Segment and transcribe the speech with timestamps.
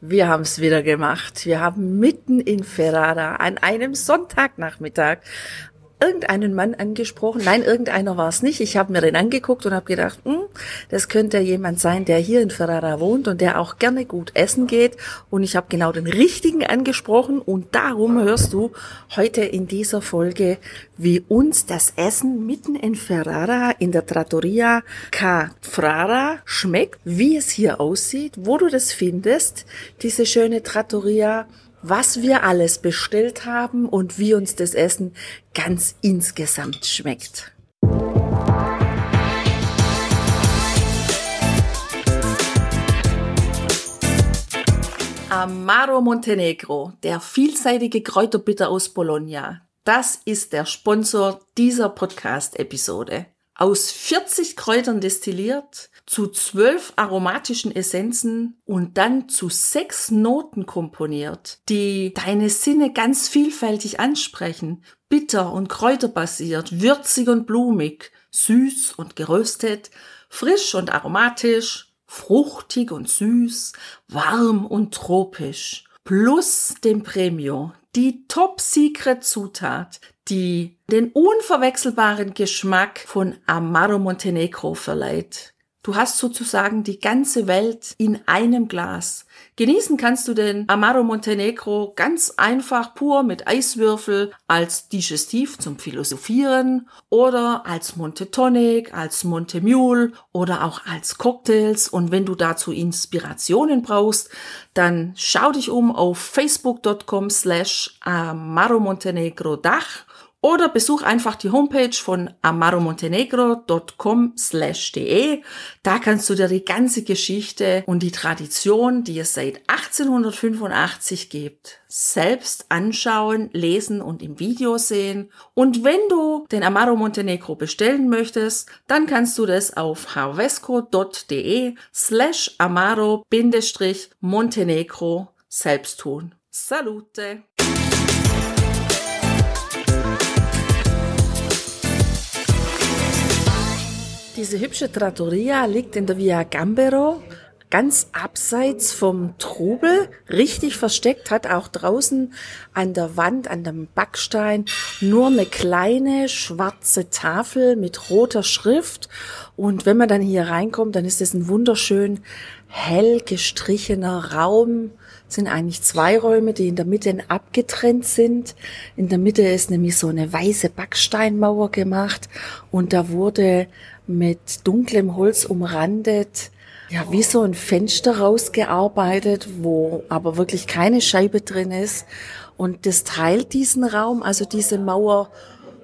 [0.00, 1.44] Wir haben es wieder gemacht.
[1.44, 5.18] Wir haben mitten in Ferrara an einem Sonntagnachmittag
[6.00, 7.42] irgendeinen Mann angesprochen.
[7.44, 8.60] Nein, irgendeiner war es nicht.
[8.60, 10.42] Ich habe mir den angeguckt und habe gedacht, hm,
[10.88, 14.66] das könnte jemand sein, der hier in Ferrara wohnt und der auch gerne gut essen
[14.66, 14.96] geht.
[15.30, 18.72] Und ich habe genau den richtigen angesprochen und darum hörst du
[19.16, 20.58] heute in dieser Folge,
[20.96, 27.50] wie uns das Essen mitten in Ferrara in der Trattoria Ca Frara schmeckt, wie es
[27.50, 29.66] hier aussieht, wo du das findest,
[30.02, 31.46] diese schöne Trattoria
[31.88, 35.14] was wir alles bestellt haben und wie uns das Essen
[35.54, 37.52] ganz insgesamt schmeckt.
[45.30, 49.62] Amaro Montenegro, der vielseitige Kräuterbitter aus Bologna.
[49.84, 53.26] Das ist der Sponsor dieser Podcast-Episode.
[53.60, 62.14] Aus 40 Kräutern destilliert, zu zwölf aromatischen Essenzen und dann zu sechs Noten komponiert, die
[62.14, 64.84] deine Sinne ganz vielfältig ansprechen.
[65.08, 69.90] Bitter und kräuterbasiert, würzig und blumig, süß und geröstet,
[70.28, 73.72] frisch und aromatisch, fruchtig und süß,
[74.06, 75.82] warm und tropisch.
[76.04, 80.00] Plus dem Premio, die Top-Secret-Zutat,
[80.30, 85.54] die den unverwechselbaren Geschmack von Amaro Montenegro verleiht.
[85.82, 89.26] Du hast sozusagen die ganze Welt in einem Glas.
[89.58, 96.88] Genießen kannst du den Amaro Montenegro ganz einfach pur mit Eiswürfel als Digestiv zum Philosophieren
[97.08, 101.88] oder als Monte Tonic, als Monte Mule oder auch als Cocktails.
[101.88, 104.30] Und wenn du dazu Inspirationen brauchst,
[104.74, 110.04] dann schau dich um auf facebook.com slash Amaro Montenegro Dach
[110.40, 115.42] oder besuch einfach die Homepage von amaromontenegro.com/de.
[115.82, 121.80] Da kannst du dir die ganze Geschichte und die Tradition, die es seit 1885 gibt,
[121.88, 125.32] selbst anschauen, lesen und im Video sehen.
[125.54, 132.54] Und wenn du den Amaro Montenegro bestellen möchtest, dann kannst du das auf harvesco.de slash
[132.58, 136.36] amaro-montenegro selbst tun.
[136.50, 137.47] Salute!
[144.50, 147.20] Diese hübsche Trattoria liegt in der Via Gambero,
[147.68, 152.32] ganz abseits vom Trubel, richtig versteckt, hat auch draußen
[152.72, 154.64] an der Wand, an dem Backstein
[155.02, 159.10] nur eine kleine schwarze Tafel mit roter Schrift.
[159.54, 162.20] Und wenn man dann hier reinkommt, dann ist es ein wunderschön
[162.68, 164.92] hell gestrichener Raum.
[165.28, 168.54] Es sind eigentlich zwei Räume, die in der Mitte abgetrennt sind.
[168.96, 172.30] In der Mitte ist nämlich so eine weiße Backsteinmauer gemacht
[172.70, 173.66] und da wurde
[174.08, 176.50] mit dunklem Holz umrandet,
[176.90, 182.06] ja, wie so ein Fenster rausgearbeitet, wo aber wirklich keine Scheibe drin ist.
[182.56, 185.30] Und das teilt diesen Raum, also diese Mauer.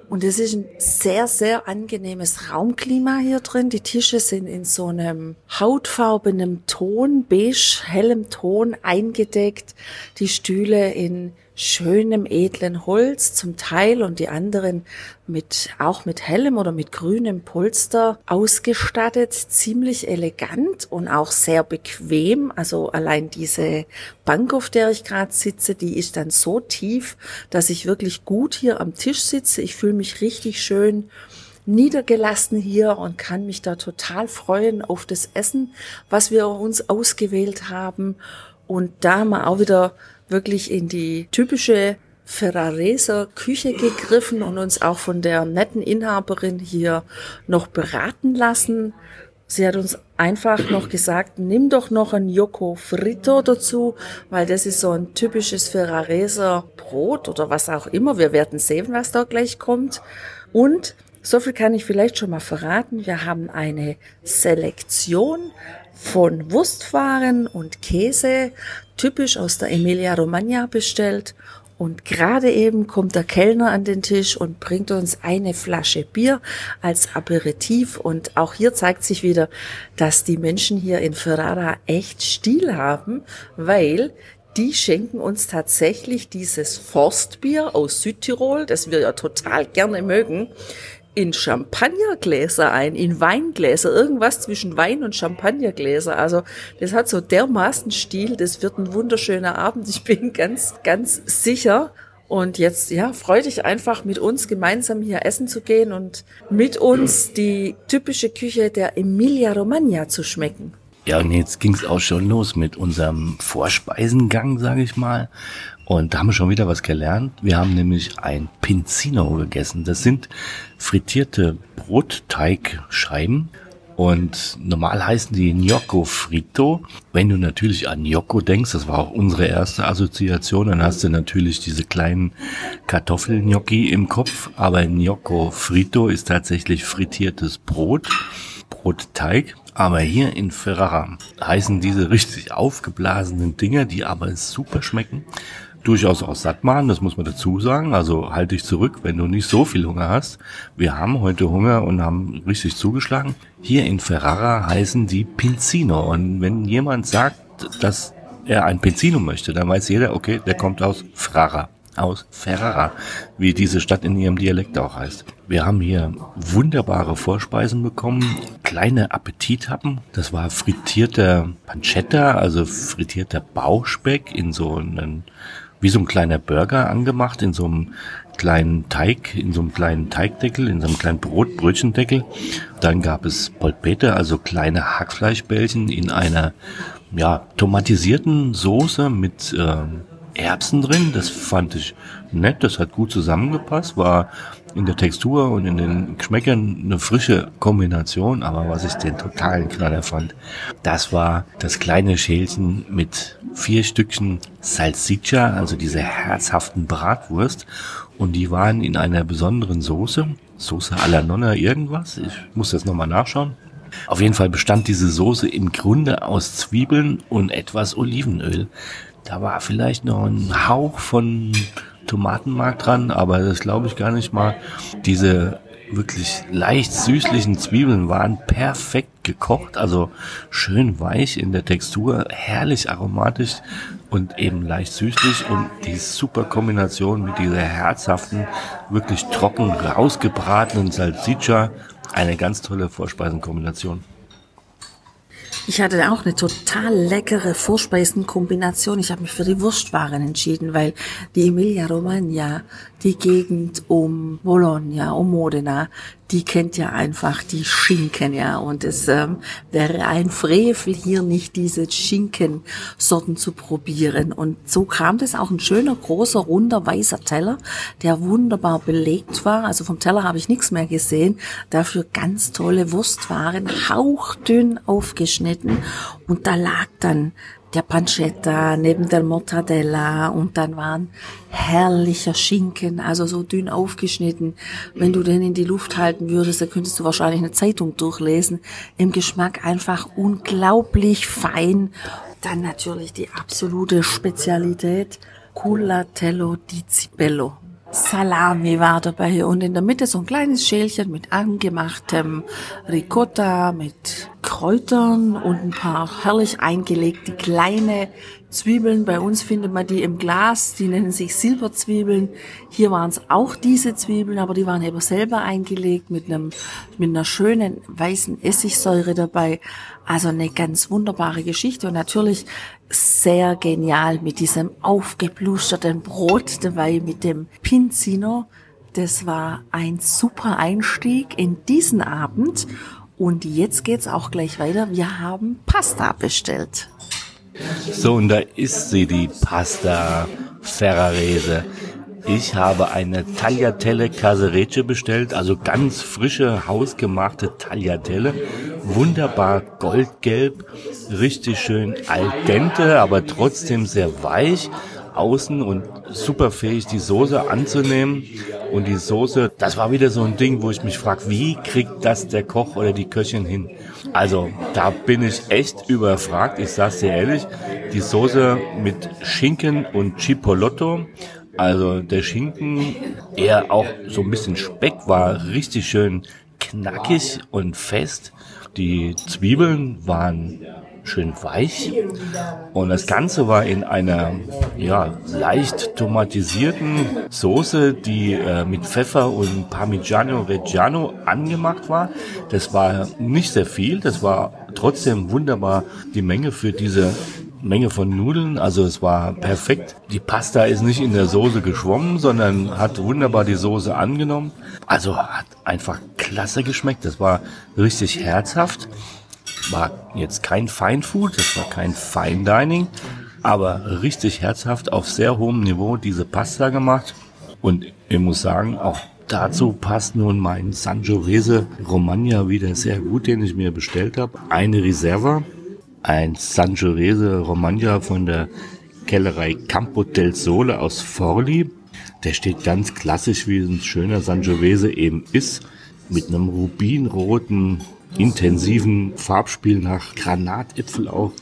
[0.09, 3.69] Und es ist ein sehr, sehr angenehmes Raumklima hier drin.
[3.69, 9.75] Die Tische sind in so einem hautfarbenem Ton, beige, hellem Ton eingedeckt.
[10.17, 14.85] Die Stühle in schönem, edlen Holz zum Teil und die anderen
[15.25, 22.51] mit, auch mit hellem oder mit grünem Polster ausgestattet, ziemlich elegant und auch sehr bequem.
[22.55, 23.85] Also allein diese
[24.25, 27.17] Bank, auf der ich gerade sitze, die ist dann so tief,
[27.49, 29.61] dass ich wirklich gut hier am Tisch sitze.
[29.61, 31.09] Ich fühle mich richtig schön
[31.65, 35.73] niedergelassen hier und kann mich da total freuen auf das Essen,
[36.09, 38.15] was wir uns ausgewählt haben.
[38.67, 39.93] Und da haben wir auch wieder
[40.29, 47.03] wirklich in die typische Ferrareser Küche gegriffen und uns auch von der netten Inhaberin hier
[47.47, 48.93] noch beraten lassen.
[49.47, 53.93] Sie hat uns einfach noch gesagt, nimm doch noch ein Yoko Fritto dazu,
[54.31, 58.17] weil das ist so ein typisches Ferrareser Brot oder was auch immer.
[58.17, 60.01] Wir werden sehen, was da gleich kommt.
[60.51, 63.05] Und so viel kann ich vielleicht schon mal verraten.
[63.05, 65.51] Wir haben eine Selektion
[65.95, 68.51] von Wurstwaren und Käse,
[68.97, 71.33] typisch aus der Emilia Romagna bestellt.
[71.77, 76.41] Und gerade eben kommt der Kellner an den Tisch und bringt uns eine Flasche Bier
[76.81, 77.97] als Aperitif.
[77.97, 79.49] Und auch hier zeigt sich wieder,
[79.97, 83.23] dass die Menschen hier in Ferrara echt Stil haben,
[83.57, 84.13] weil
[84.55, 90.47] die schenken uns tatsächlich dieses Forstbier aus Südtirol, das wir ja total gerne mögen,
[91.15, 96.17] in Champagnergläser ein, in Weingläser, irgendwas zwischen Wein und Champagnergläser.
[96.17, 96.43] Also
[96.79, 99.87] das hat so dermaßen Stil, das wird ein wunderschöner Abend.
[99.89, 101.91] Ich bin ganz, ganz sicher.
[102.27, 106.77] Und jetzt, ja, freu dich einfach mit uns gemeinsam hier essen zu gehen und mit
[106.77, 110.73] uns die typische Küche der Emilia Romagna zu schmecken.
[111.05, 115.29] Ja, und jetzt ging's auch schon los mit unserem Vorspeisengang, sage ich mal.
[115.85, 117.33] Und da haben wir schon wieder was gelernt.
[117.41, 119.83] Wir haben nämlich ein Pinzino gegessen.
[119.83, 120.29] Das sind
[120.77, 123.49] frittierte Brotteigscheiben.
[123.95, 126.83] Und normal heißen die Gnocco Frito.
[127.13, 131.09] Wenn du natürlich an Gnocco denkst, das war auch unsere erste Assoziation, dann hast du
[131.09, 132.33] natürlich diese kleinen
[132.87, 134.49] Kartoffelgnocchi im Kopf.
[134.57, 138.09] Aber Gnocco Frito ist tatsächlich frittiertes Brot,
[138.69, 139.55] Brotteig.
[139.73, 145.23] Aber hier in Ferrara heißen diese richtig aufgeblasenen Dinger, die aber super schmecken
[145.85, 147.93] durchaus auch satt machen, das muss man dazu sagen.
[147.93, 150.39] Also halt dich zurück, wenn du nicht so viel Hunger hast.
[150.75, 153.35] Wir haben heute Hunger und haben richtig zugeschlagen.
[153.61, 156.11] Hier in Ferrara heißen die Pinzino.
[156.11, 157.39] Und wenn jemand sagt,
[157.81, 158.13] dass
[158.45, 161.69] er ein Pinzino möchte, dann weiß jeder, okay, der kommt aus Ferrara.
[161.95, 162.91] Aus Ferrara,
[163.37, 165.23] wie diese Stadt in ihrem Dialekt auch heißt.
[165.47, 170.01] Wir haben hier wunderbare Vorspeisen bekommen, kleine Appetithappen.
[170.11, 175.23] Das war frittierter Pancetta, also frittierter Bauchspeck in so einen
[175.81, 177.93] wie so ein kleiner Burger angemacht in so einem
[178.37, 182.25] kleinen Teig, in so einem kleinen Teigdeckel, in so einem kleinen Brotbrötchendeckel.
[182.81, 186.53] Dann gab es Polpette, also kleine Hackfleischbällchen in einer
[187.15, 191.11] ja, tomatisierten Soße mit äh, Erbsen drin.
[191.13, 191.95] Das fand ich
[192.31, 194.29] nett, das hat gut zusammengepasst, war
[194.75, 199.69] in der Textur und in den Geschmäckern eine frische Kombination, aber was ich den totalen
[199.69, 200.35] Knaller fand,
[200.83, 207.65] das war das kleine Schälchen mit vier Stückchen Salsiccia, also diese herzhaften Bratwurst
[208.17, 210.27] und die waren in einer besonderen Soße,
[210.57, 213.53] Soße alla Nonna irgendwas, ich muss das nochmal nachschauen.
[214.07, 218.67] Auf jeden Fall bestand diese Soße im Grunde aus Zwiebeln und etwas Olivenöl.
[219.23, 221.53] Da war vielleicht noch ein Hauch von
[222.05, 224.55] Tomatenmark dran, aber das glaube ich gar nicht mal.
[225.05, 225.59] Diese
[225.91, 230.11] wirklich leicht süßlichen Zwiebeln waren perfekt gekocht, also
[230.49, 233.55] schön weich in der Textur, herrlich aromatisch
[234.09, 238.47] und eben leicht süßlich und die super Kombination mit dieser herzhaften,
[238.89, 241.71] wirklich trocken rausgebratenen Salsiccia,
[242.13, 244.03] eine ganz tolle Vorspeisenkombination.
[245.67, 248.99] Ich hatte auch eine total leckere Vorspeisenkombination.
[248.99, 250.93] Ich habe mich für die Wurstwaren entschieden, weil
[251.33, 252.61] die Emilia Romagna,
[253.01, 255.89] die Gegend um Bologna, um Modena,
[256.31, 258.57] die kennt ja einfach die Schinken, ja.
[258.57, 259.37] Und es ähm,
[259.71, 264.31] wäre ein Frevel, hier nicht diese Schinkensorten zu probieren.
[264.31, 267.59] Und so kam das auch ein schöner, großer, runder, weißer Teller,
[268.01, 269.65] der wunderbar belegt war.
[269.65, 271.39] Also vom Teller habe ich nichts mehr gesehen.
[271.69, 275.54] Dafür ganz tolle Wurstwaren, hauchdünn aufgeschnitten.
[276.27, 277.33] Und da lag dann
[277.75, 281.09] der Pancetta, neben der Mortadella und dann waren
[281.49, 284.55] herrlicher Schinken, also so dünn aufgeschnitten.
[284.93, 288.61] Wenn du den in die Luft halten würdest, dann könntest du wahrscheinlich eine Zeitung durchlesen.
[288.97, 291.91] Im Geschmack einfach unglaublich fein.
[292.41, 295.19] Dann natürlich die absolute Spezialität,
[295.53, 297.57] Culatello di Zibello.
[297.91, 302.43] Salami war dabei und in der Mitte so ein kleines Schälchen mit angemachtem
[302.89, 308.07] Ricotta, mit Kräutern und ein paar herrlich eingelegte kleine
[308.51, 309.03] Zwiebeln.
[309.03, 312.29] Bei uns findet man die im Glas, die nennen sich Silberzwiebeln.
[312.69, 316.51] Hier waren es auch diese Zwiebeln, aber die waren eben selber eingelegt mit einem
[316.99, 319.59] mit einer schönen weißen Essigsäure dabei.
[320.05, 322.45] Also eine ganz wunderbare Geschichte und natürlich
[322.89, 328.45] sehr genial mit diesem aufgeblusterten Brot dabei, mit dem Pinzino.
[328.93, 332.67] Das war ein super Einstieg in diesen Abend.
[333.17, 334.89] Und jetzt geht's auch gleich weiter.
[334.91, 336.89] Wir haben Pasta bestellt.
[337.89, 340.27] So, und da ist sie, die Pasta
[340.61, 341.63] Ferrarese.
[342.27, 348.33] Ich habe eine Tagliatelle Caserece bestellt, also ganz frische, hausgemachte Tagliatelle.
[348.83, 350.65] Wunderbar goldgelb,
[351.11, 354.71] richtig schön al dente, aber trotzdem sehr weich
[355.17, 358.23] außen und super fähig, die Soße anzunehmen.
[358.71, 362.03] Und die Soße, das war wieder so ein Ding, wo ich mich frage, wie kriegt
[362.03, 363.69] das der Koch oder die Köchin hin?
[364.13, 366.59] Also, da bin ich echt überfragt.
[366.59, 367.47] Ich sag's dir ehrlich,
[367.93, 371.05] die Soße mit Schinken und Chipolotto,
[371.57, 372.95] also der Schinken,
[373.35, 376.23] eher auch so ein bisschen Speck, war richtig schön
[376.59, 378.33] knackig und fest.
[378.77, 380.65] Die Zwiebeln waren
[381.05, 381.93] schön weich.
[382.73, 384.33] Und das Ganze war in einer
[384.77, 392.09] ja, leicht tomatisierten Soße, die äh, mit Pfeffer und Parmigiano Reggiano angemacht war.
[392.49, 395.83] Das war nicht sehr viel, das war trotzdem wunderbar
[396.13, 397.13] die Menge für diese
[397.61, 398.57] Menge von Nudeln.
[398.59, 399.95] Also es war perfekt.
[400.11, 404.51] Die Pasta ist nicht in der Soße geschwommen, sondern hat wunderbar die Soße angenommen.
[404.85, 407.05] Also hat einfach klasse geschmeckt.
[407.05, 407.41] Das war
[407.75, 408.87] richtig herzhaft.
[409.71, 412.87] War jetzt kein Feinfood, das war kein Fine Dining,
[413.41, 417.15] aber richtig herzhaft auf sehr hohem Niveau diese Pasta gemacht.
[417.61, 423.43] Und ich muss sagen, auch dazu passt nun mein Sangiovese Romagna wieder sehr gut, den
[423.43, 424.37] ich mir bestellt habe.
[424.49, 425.41] Eine Reserva
[426.05, 428.47] ein Sangiovese Romagna von der
[429.07, 431.71] Kellerei Campo del Sole aus Forli.
[432.23, 435.65] Der steht ganz klassisch, wie ein schöner Sangiovese eben ist,
[436.09, 437.81] mit einem rubinroten,
[438.17, 441.33] intensiven Farbspiel nach Granatäpfel auch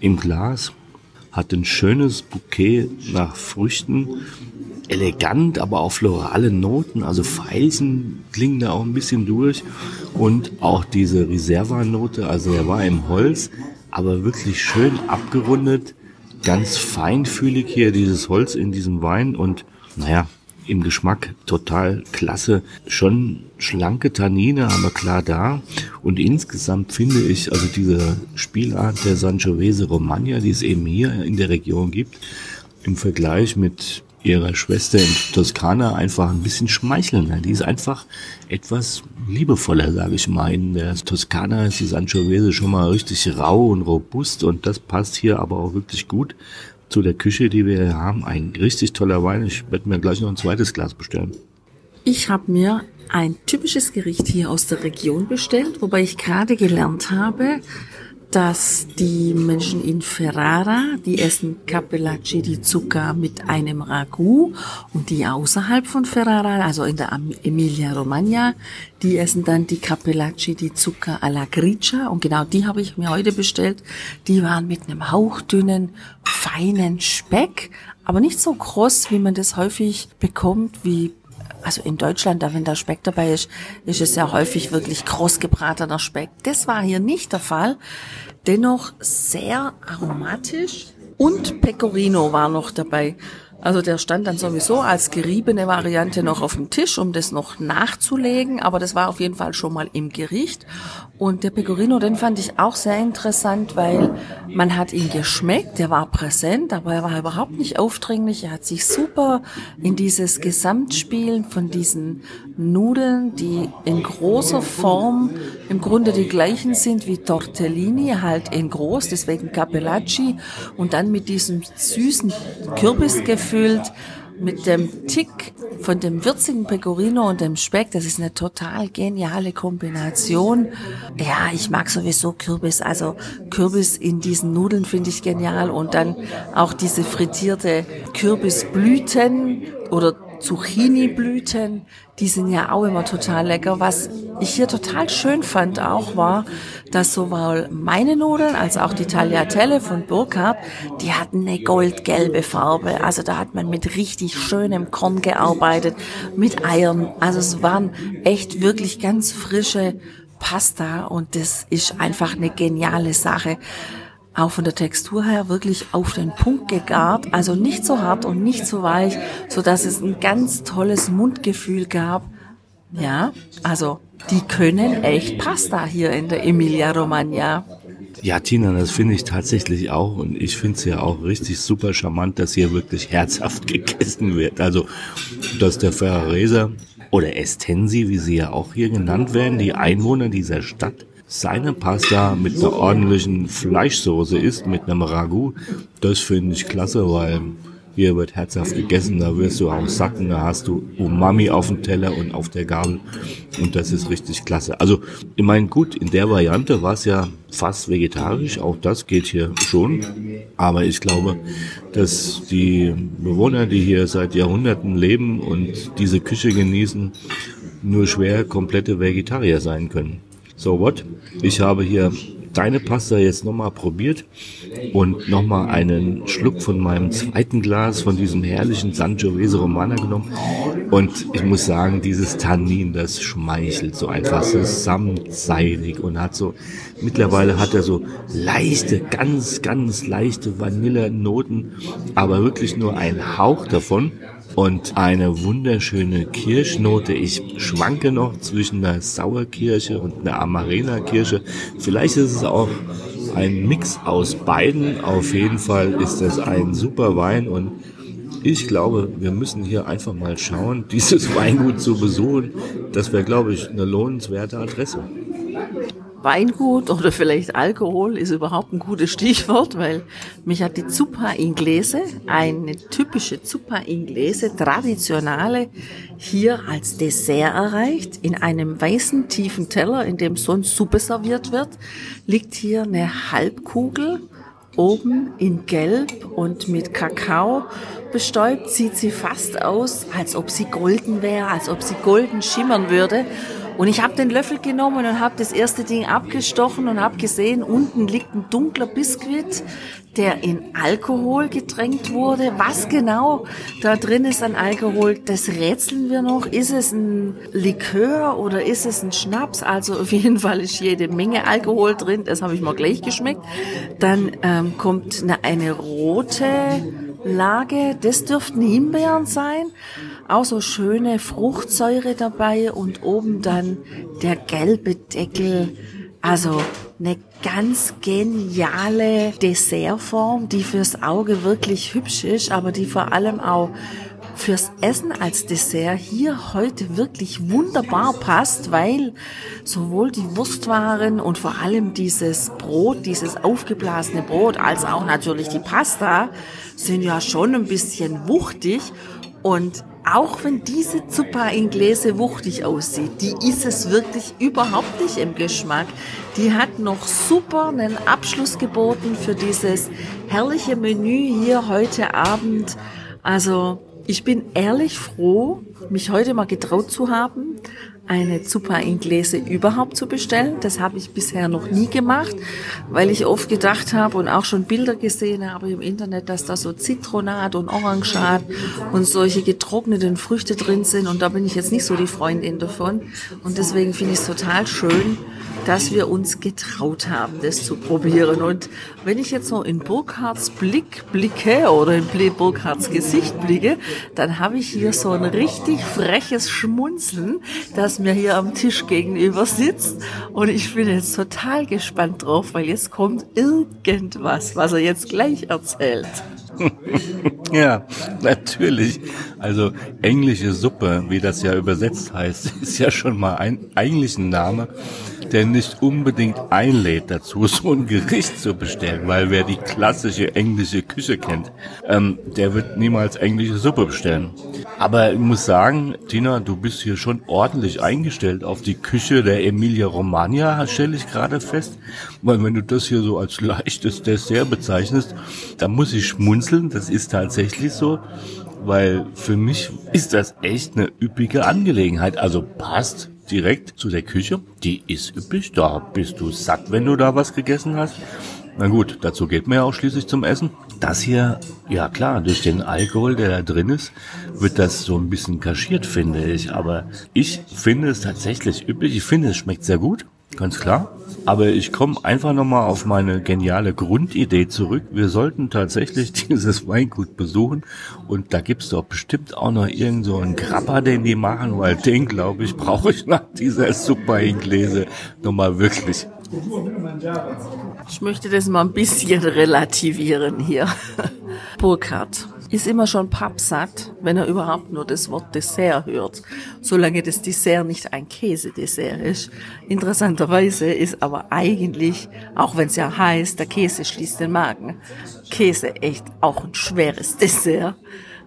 [0.00, 0.72] im Glas.
[1.32, 4.22] Hat ein schönes Bouquet nach Früchten,
[4.88, 9.62] elegant, aber auch florale Noten, also Veilchen klingen da auch ein bisschen durch.
[10.14, 13.50] Und auch diese Reserva-Note, also er war im Holz,
[13.90, 15.94] aber wirklich schön abgerundet,
[16.42, 19.36] ganz feinfühlig hier dieses Holz in diesem Wein.
[19.36, 19.64] Und
[19.96, 20.26] naja,
[20.68, 22.62] im Geschmack total klasse.
[22.86, 25.62] Schon schlanke Tannine, aber klar da.
[26.02, 31.36] Und insgesamt finde ich, also diese Spielart der Sangiovese Romagna, die es eben hier in
[31.36, 32.18] der Region gibt,
[32.84, 37.36] im Vergleich mit ihrer Schwester in Toskana einfach ein bisschen schmeichelnder.
[37.36, 38.04] Die ist einfach
[38.48, 40.52] etwas liebevoller, sage ich mal.
[40.52, 45.16] In der Toskana ist die Sangiovese schon mal richtig rau und robust und das passt
[45.16, 46.34] hier aber auch wirklich gut
[46.88, 48.24] zu der Küche, die wir hier haben.
[48.24, 49.44] Ein richtig toller Wein.
[49.44, 51.32] Ich werde mir gleich noch ein zweites Glas bestellen.
[52.04, 57.10] Ich habe mir ein typisches Gericht hier aus der Region bestellt, wobei ich gerade gelernt
[57.10, 57.60] habe,
[58.30, 64.52] dass die Menschen in Ferrara, die essen Capellacci di Zucca mit einem Ragout
[64.92, 68.54] und die außerhalb von Ferrara, also in der Emilia Romagna,
[69.02, 73.08] die essen dann die Capellacci di Zucca alla Gricia und genau die habe ich mir
[73.08, 73.82] heute bestellt.
[74.26, 75.90] Die waren mit einem hauchdünnen,
[76.22, 77.70] feinen Speck,
[78.04, 81.12] aber nicht so groß, wie man das häufig bekommt, wie
[81.68, 83.50] also in Deutschland, da wenn da Speck dabei ist,
[83.84, 86.30] ist es ja häufig wirklich kross gebratener Speck.
[86.44, 87.76] Das war hier nicht der Fall.
[88.46, 90.86] Dennoch sehr aromatisch
[91.18, 93.16] und Pecorino war noch dabei.
[93.60, 97.58] Also der stand dann sowieso als geriebene Variante noch auf dem Tisch, um das noch
[97.58, 100.64] nachzulegen, aber das war auf jeden Fall schon mal im Gericht.
[101.18, 104.14] Und der Pecorino, den fand ich auch sehr interessant, weil
[104.46, 108.44] man hat ihn geschmeckt, der war präsent, aber er war überhaupt nicht aufdringlich.
[108.44, 109.42] Er hat sich super
[109.82, 112.22] in dieses Gesamtspielen von diesen
[112.56, 115.30] Nudeln, die in großer Form
[115.68, 120.36] im Grunde die gleichen sind wie Tortellini, halt in groß, deswegen Capellacci.
[120.76, 122.32] Und dann mit diesem süßen
[122.76, 123.92] Kürbis gefüllt
[124.40, 129.52] mit dem Tick von dem würzigen Pecorino und dem Speck, das ist eine total geniale
[129.52, 130.68] Kombination.
[131.16, 133.16] Ja, ich mag sowieso Kürbis, also
[133.50, 135.70] Kürbis in diesen Nudeln finde ich genial.
[135.70, 136.16] Und dann
[136.54, 137.84] auch diese frittierte
[138.14, 141.82] Kürbisblüten oder Zucchini-Blüten,
[142.18, 143.80] die sind ja auch immer total lecker.
[143.80, 144.08] Was
[144.40, 146.44] ich hier total schön fand auch war,
[146.90, 150.58] dass sowohl meine Nudeln als auch die Tagliatelle von Burkhardt,
[151.00, 153.02] die hatten eine goldgelbe Farbe.
[153.02, 155.96] Also da hat man mit richtig schönem Korn gearbeitet,
[156.36, 157.12] mit Eiern.
[157.20, 157.90] Also es waren
[158.24, 160.00] echt wirklich ganz frische
[160.38, 163.58] Pasta und das ist einfach eine geniale Sache
[164.38, 168.42] auch von der Textur her wirklich auf den Punkt gegart, also nicht so hart und
[168.42, 169.16] nicht so weich,
[169.48, 172.28] so dass es ein ganz tolles Mundgefühl gab.
[172.92, 177.64] Ja, also die können echt Pasta hier in der Emilia Romagna.
[178.22, 181.94] Ja, Tina, das finde ich tatsächlich auch und ich finde es ja auch richtig super
[181.94, 184.60] charmant, dass hier wirklich herzhaft gegessen wird.
[184.60, 184.86] Also,
[185.60, 186.72] dass der Ferrareser
[187.10, 192.34] oder Estensi, wie sie ja auch hier genannt werden, die Einwohner dieser Stadt, seine Pasta
[192.34, 195.54] mit einer ordentlichen Fleischsoße isst, mit einem Ragout,
[196.00, 197.40] das finde ich klasse, weil
[197.94, 201.82] hier wird herzhaft gegessen, da wirst du auch sacken, da hast du Umami auf dem
[201.82, 203.00] Teller und auf der Gabel
[203.60, 204.80] und das ist richtig klasse.
[204.80, 205.00] Also,
[205.36, 209.52] ich meine, gut, in der Variante war es ja fast vegetarisch, auch das geht hier
[209.66, 210.06] schon,
[210.56, 211.36] aber ich glaube,
[211.92, 217.12] dass die Bewohner, die hier seit Jahrhunderten leben und diese Küche genießen,
[217.82, 220.20] nur schwer komplette Vegetarier sein können.
[220.58, 221.04] So what?
[221.40, 222.10] Ich habe hier
[222.52, 224.24] deine Pasta jetzt nochmal probiert
[224.92, 230.32] und nochmal einen Schluck von meinem zweiten Glas von diesem herrlichen Sangiovese Romana genommen.
[230.90, 234.42] Und ich muss sagen, dieses Tannin, das schmeichelt so einfach.
[234.42, 236.54] Es samtseidig und hat so,
[237.00, 238.02] mittlerweile hat er so
[238.34, 241.76] leichte, ganz, ganz leichte Vanillenoten,
[242.16, 244.10] aber wirklich nur ein Hauch davon
[244.58, 247.12] und eine wunderschöne Kirschnote.
[247.12, 251.42] Ich schwanke noch zwischen einer Sauerkirsche und einer Amarena-Kirsche.
[251.78, 252.68] Vielleicht ist es auch
[253.36, 255.04] ein Mix aus beiden.
[255.04, 257.70] Auf jeden Fall ist es ein super Wein und
[258.42, 262.50] ich glaube, wir müssen hier einfach mal schauen, dieses Weingut zu besuchen.
[262.90, 265.04] Das wäre, glaube ich, eine lohnenswerte Adresse.
[266.22, 270.02] Weingut oder vielleicht Alkohol ist überhaupt ein gutes Stichwort, weil
[270.44, 275.68] mich hat die Zuppa Inglese, eine typische Zuppa Inglese, traditionale,
[276.16, 278.18] hier als Dessert erreicht.
[278.22, 281.68] In einem weißen tiefen Teller, in dem sonst Suppe serviert wird,
[282.26, 284.20] liegt hier eine Halbkugel
[284.76, 287.64] oben in Gelb und mit Kakao
[288.12, 292.88] bestäubt, sieht sie fast aus, als ob sie golden wäre, als ob sie golden schimmern
[292.88, 293.24] würde.
[293.78, 297.62] Und ich habe den Löffel genommen und habe das erste Ding abgestochen und habe gesehen,
[297.62, 299.62] unten liegt ein dunkler Biskuit,
[300.16, 302.54] der in Alkohol getränkt wurde.
[302.56, 303.46] Was genau
[303.80, 306.46] da drin ist an Alkohol, das rätseln wir noch.
[306.46, 309.62] Ist es ein Likör oder ist es ein Schnaps?
[309.62, 312.24] Also auf jeden Fall ist jede Menge Alkohol drin.
[312.24, 313.42] Das habe ich mal gleich geschmeckt.
[314.00, 316.44] Dann ähm, kommt eine, eine rote
[317.24, 317.96] Lage.
[318.00, 319.66] Das dürften Himbeeren sein
[320.28, 323.78] auch so schöne Fruchtsäure dabei und oben dann
[324.22, 325.76] der gelbe Deckel.
[326.20, 326.60] Also
[326.98, 333.70] eine ganz geniale Dessertform, die fürs Auge wirklich hübsch ist, aber die vor allem auch
[334.38, 339.12] fürs Essen als Dessert hier heute wirklich wunderbar passt, weil
[339.64, 345.58] sowohl die Wurstwaren und vor allem dieses Brot, dieses aufgeblasene Brot, als auch natürlich die
[345.58, 346.30] Pasta
[346.76, 348.80] sind ja schon ein bisschen wuchtig
[349.42, 355.34] und auch wenn diese Zuppa Inglese wuchtig aussieht, die ist es wirklich überhaupt nicht im
[355.34, 355.86] Geschmack.
[356.36, 359.90] Die hat noch super einen Abschluss geboten für dieses
[360.28, 362.76] herrliche Menü hier heute Abend.
[363.22, 365.60] Also ich bin ehrlich froh,
[365.90, 367.60] mich heute mal getraut zu haben,
[368.06, 370.56] eine Zuppa Inglese überhaupt zu bestellen.
[370.62, 372.34] Das habe ich bisher noch nie gemacht,
[372.90, 376.56] weil ich oft gedacht habe und auch schon Bilder gesehen habe im Internet, dass da
[376.56, 378.42] so Zitronat und Orangat
[378.92, 381.06] und solche getrockneten Früchte drin sind.
[381.06, 383.02] Und da bin ich jetzt nicht so die Freundin davon.
[383.44, 385.18] Und deswegen finde ich es total schön,
[385.68, 388.40] dass wir uns getraut haben, das zu probieren.
[388.40, 388.70] Und
[389.04, 392.06] wenn ich jetzt so in Burkhards Blick blicke oder in
[392.38, 393.76] Burkhards Gesicht blicke,
[394.14, 397.40] dann habe ich hier so ein richtig freches Schmunzeln,
[397.76, 399.98] das mir hier am Tisch gegenüber sitzt.
[400.32, 405.50] Und ich bin jetzt total gespannt drauf, weil jetzt kommt irgendwas, was er jetzt gleich
[405.50, 406.08] erzählt.
[407.52, 407.86] ja,
[408.22, 409.00] natürlich.
[409.38, 414.30] Also englische Suppe, wie das ja übersetzt heißt, ist ja schon mal ein eigentlich ein
[414.30, 414.68] Name
[415.32, 420.82] der nicht unbedingt einlädt dazu, so ein Gericht zu bestellen, weil wer die klassische englische
[420.82, 421.52] Küche kennt,
[421.86, 424.30] ähm, der wird niemals englische Suppe bestellen.
[424.78, 429.44] Aber ich muss sagen, Tina, du bist hier schon ordentlich eingestellt auf die Küche der
[429.44, 431.78] Emilia Romagna, stelle ich gerade fest.
[432.22, 435.14] Weil wenn du das hier so als leichtes Dessert bezeichnest,
[435.58, 437.98] dann muss ich schmunzeln, das ist tatsächlich so
[438.64, 442.18] weil für mich ist das echt eine üppige Angelegenheit.
[442.18, 444.40] Also passt direkt zu der Küche.
[444.62, 447.96] Die ist üppig, da bist du satt, wenn du da was gegessen hast.
[448.60, 450.50] Na gut, dazu geht man ja auch schließlich zum Essen.
[450.80, 451.38] Das hier,
[451.68, 453.92] ja klar, durch den Alkohol, der da drin ist,
[454.34, 456.52] wird das so ein bisschen kaschiert, finde ich.
[456.52, 458.96] Aber ich finde es tatsächlich üppig.
[458.96, 460.92] Ich finde, es schmeckt sehr gut, ganz klar.
[461.24, 464.84] Aber ich komme einfach nochmal auf meine geniale Grundidee zurück.
[464.90, 467.64] Wir sollten tatsächlich dieses Weingut besuchen
[468.06, 471.76] und da gibt's doch bestimmt auch noch irgend so einen Grapper, den die machen, weil
[471.76, 474.86] den, glaube ich, brauche ich nach dieser Super Inglese
[475.22, 476.06] nochmal wirklich.
[477.88, 480.68] Ich möchte das mal ein bisschen relativieren hier.
[481.58, 486.22] Burkhard ist immer schon pappsatt, wenn er überhaupt nur das Wort Dessert hört,
[486.60, 489.30] solange das Dessert nicht ein Käsedessert ist.
[489.68, 494.80] Interessanterweise ist aber eigentlich, auch wenn es ja heißt, der Käse schließt den Magen,
[495.30, 497.76] Käse echt auch ein schweres Dessert.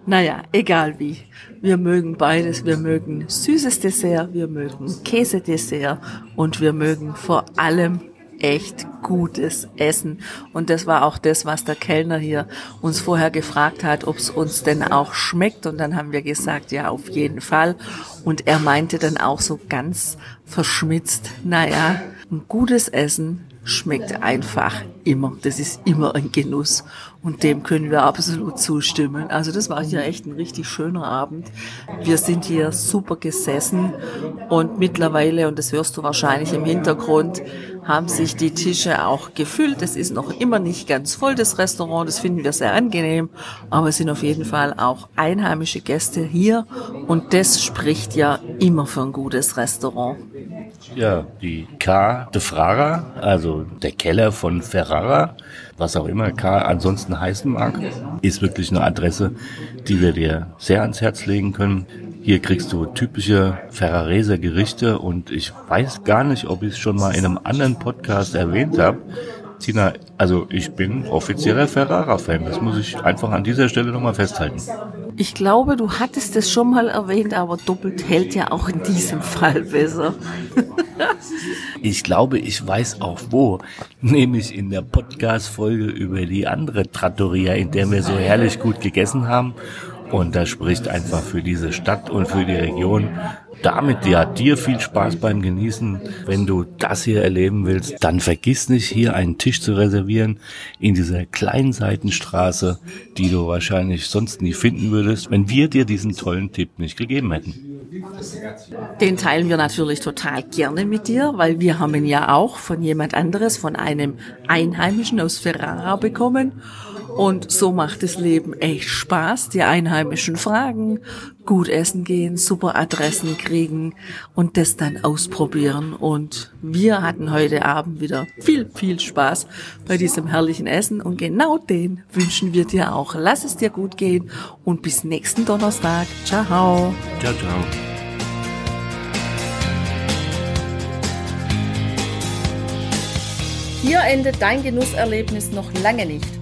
[0.04, 1.18] Naja, egal wie.
[1.60, 2.64] Wir mögen beides.
[2.64, 6.00] Wir mögen süßes Dessert, wir mögen Käsedessert
[6.34, 8.00] und wir mögen vor allem
[8.42, 10.20] echt gutes Essen.
[10.52, 12.46] Und das war auch das, was der Kellner hier
[12.80, 15.66] uns vorher gefragt hat, ob es uns denn auch schmeckt.
[15.66, 17.76] Und dann haben wir gesagt, ja, auf jeden Fall.
[18.24, 25.32] Und er meinte dann auch so ganz verschmitzt, naja, ein gutes Essen schmeckt einfach immer.
[25.42, 26.84] Das ist immer ein Genuss.
[27.22, 29.30] Und dem können wir absolut zustimmen.
[29.30, 31.52] Also das war ja echt ein richtig schöner Abend.
[32.02, 33.92] Wir sind hier super gesessen
[34.48, 37.42] und mittlerweile, und das hörst du wahrscheinlich im Hintergrund,
[37.84, 39.82] haben sich die Tische auch gefüllt.
[39.82, 42.08] Es ist noch immer nicht ganz voll, das Restaurant.
[42.08, 43.28] Das finden wir sehr angenehm.
[43.70, 46.66] Aber es sind auf jeden Fall auch einheimische Gäste hier.
[47.06, 50.18] Und das spricht ja immer für ein gutes Restaurant.
[50.94, 55.36] Ja, die K de Frara, also der Keller von Ferrara,
[55.78, 57.78] was auch immer K ansonsten heißen mag,
[58.20, 59.32] ist wirklich eine Adresse,
[59.88, 61.86] die wir dir sehr ans Herz legen können.
[62.22, 66.96] Hier kriegst du typische Ferrareser Gerichte und ich weiß gar nicht, ob ich es schon
[66.96, 68.98] mal in einem anderen Podcast erwähnt habe.
[69.58, 72.44] Tina, also ich bin offizieller Ferrara-Fan.
[72.44, 74.60] Das muss ich einfach an dieser Stelle nochmal festhalten.
[75.16, 79.20] Ich glaube, du hattest es schon mal erwähnt, aber doppelt hält ja auch in diesem
[79.20, 80.14] Fall besser.
[81.82, 83.58] ich glaube, ich weiß auch wo.
[84.00, 89.28] Nämlich in der Podcast-Folge über die andere Trattoria, in der wir so herrlich gut gegessen
[89.28, 89.54] haben.
[90.10, 93.08] Und das spricht einfach für diese Stadt und für die Region
[93.62, 96.00] damit ja dir viel Spaß beim Genießen.
[96.26, 100.38] Wenn du das hier erleben willst, dann vergiss nicht, hier einen Tisch zu reservieren
[100.80, 102.78] in dieser kleinen Seitenstraße,
[103.16, 107.32] die du wahrscheinlich sonst nie finden würdest, wenn wir dir diesen tollen Tipp nicht gegeben
[107.32, 107.54] hätten.
[109.00, 112.82] Den teilen wir natürlich total gerne mit dir, weil wir haben ihn ja auch von
[112.82, 114.14] jemand anderes, von einem
[114.48, 116.52] Einheimischen aus Ferrara bekommen.
[117.16, 121.00] Und so macht das Leben echt Spaß, die Einheimischen fragen,
[121.44, 123.94] gut essen gehen, super Adressen kriegen
[124.34, 125.92] und das dann ausprobieren.
[125.92, 129.46] Und wir hatten heute Abend wieder viel, viel Spaß
[129.86, 133.14] bei diesem herrlichen Essen und genau den wünschen wir dir auch.
[133.14, 134.30] Lass es dir gut gehen
[134.64, 136.06] und bis nächsten Donnerstag.
[136.24, 136.94] Ciao.
[137.20, 137.64] Ciao, ciao.
[143.82, 146.41] Hier endet dein Genusserlebnis noch lange nicht.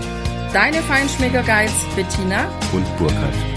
[0.53, 1.43] Deine Feinschmecker
[1.95, 3.50] Bettina und Burkhard.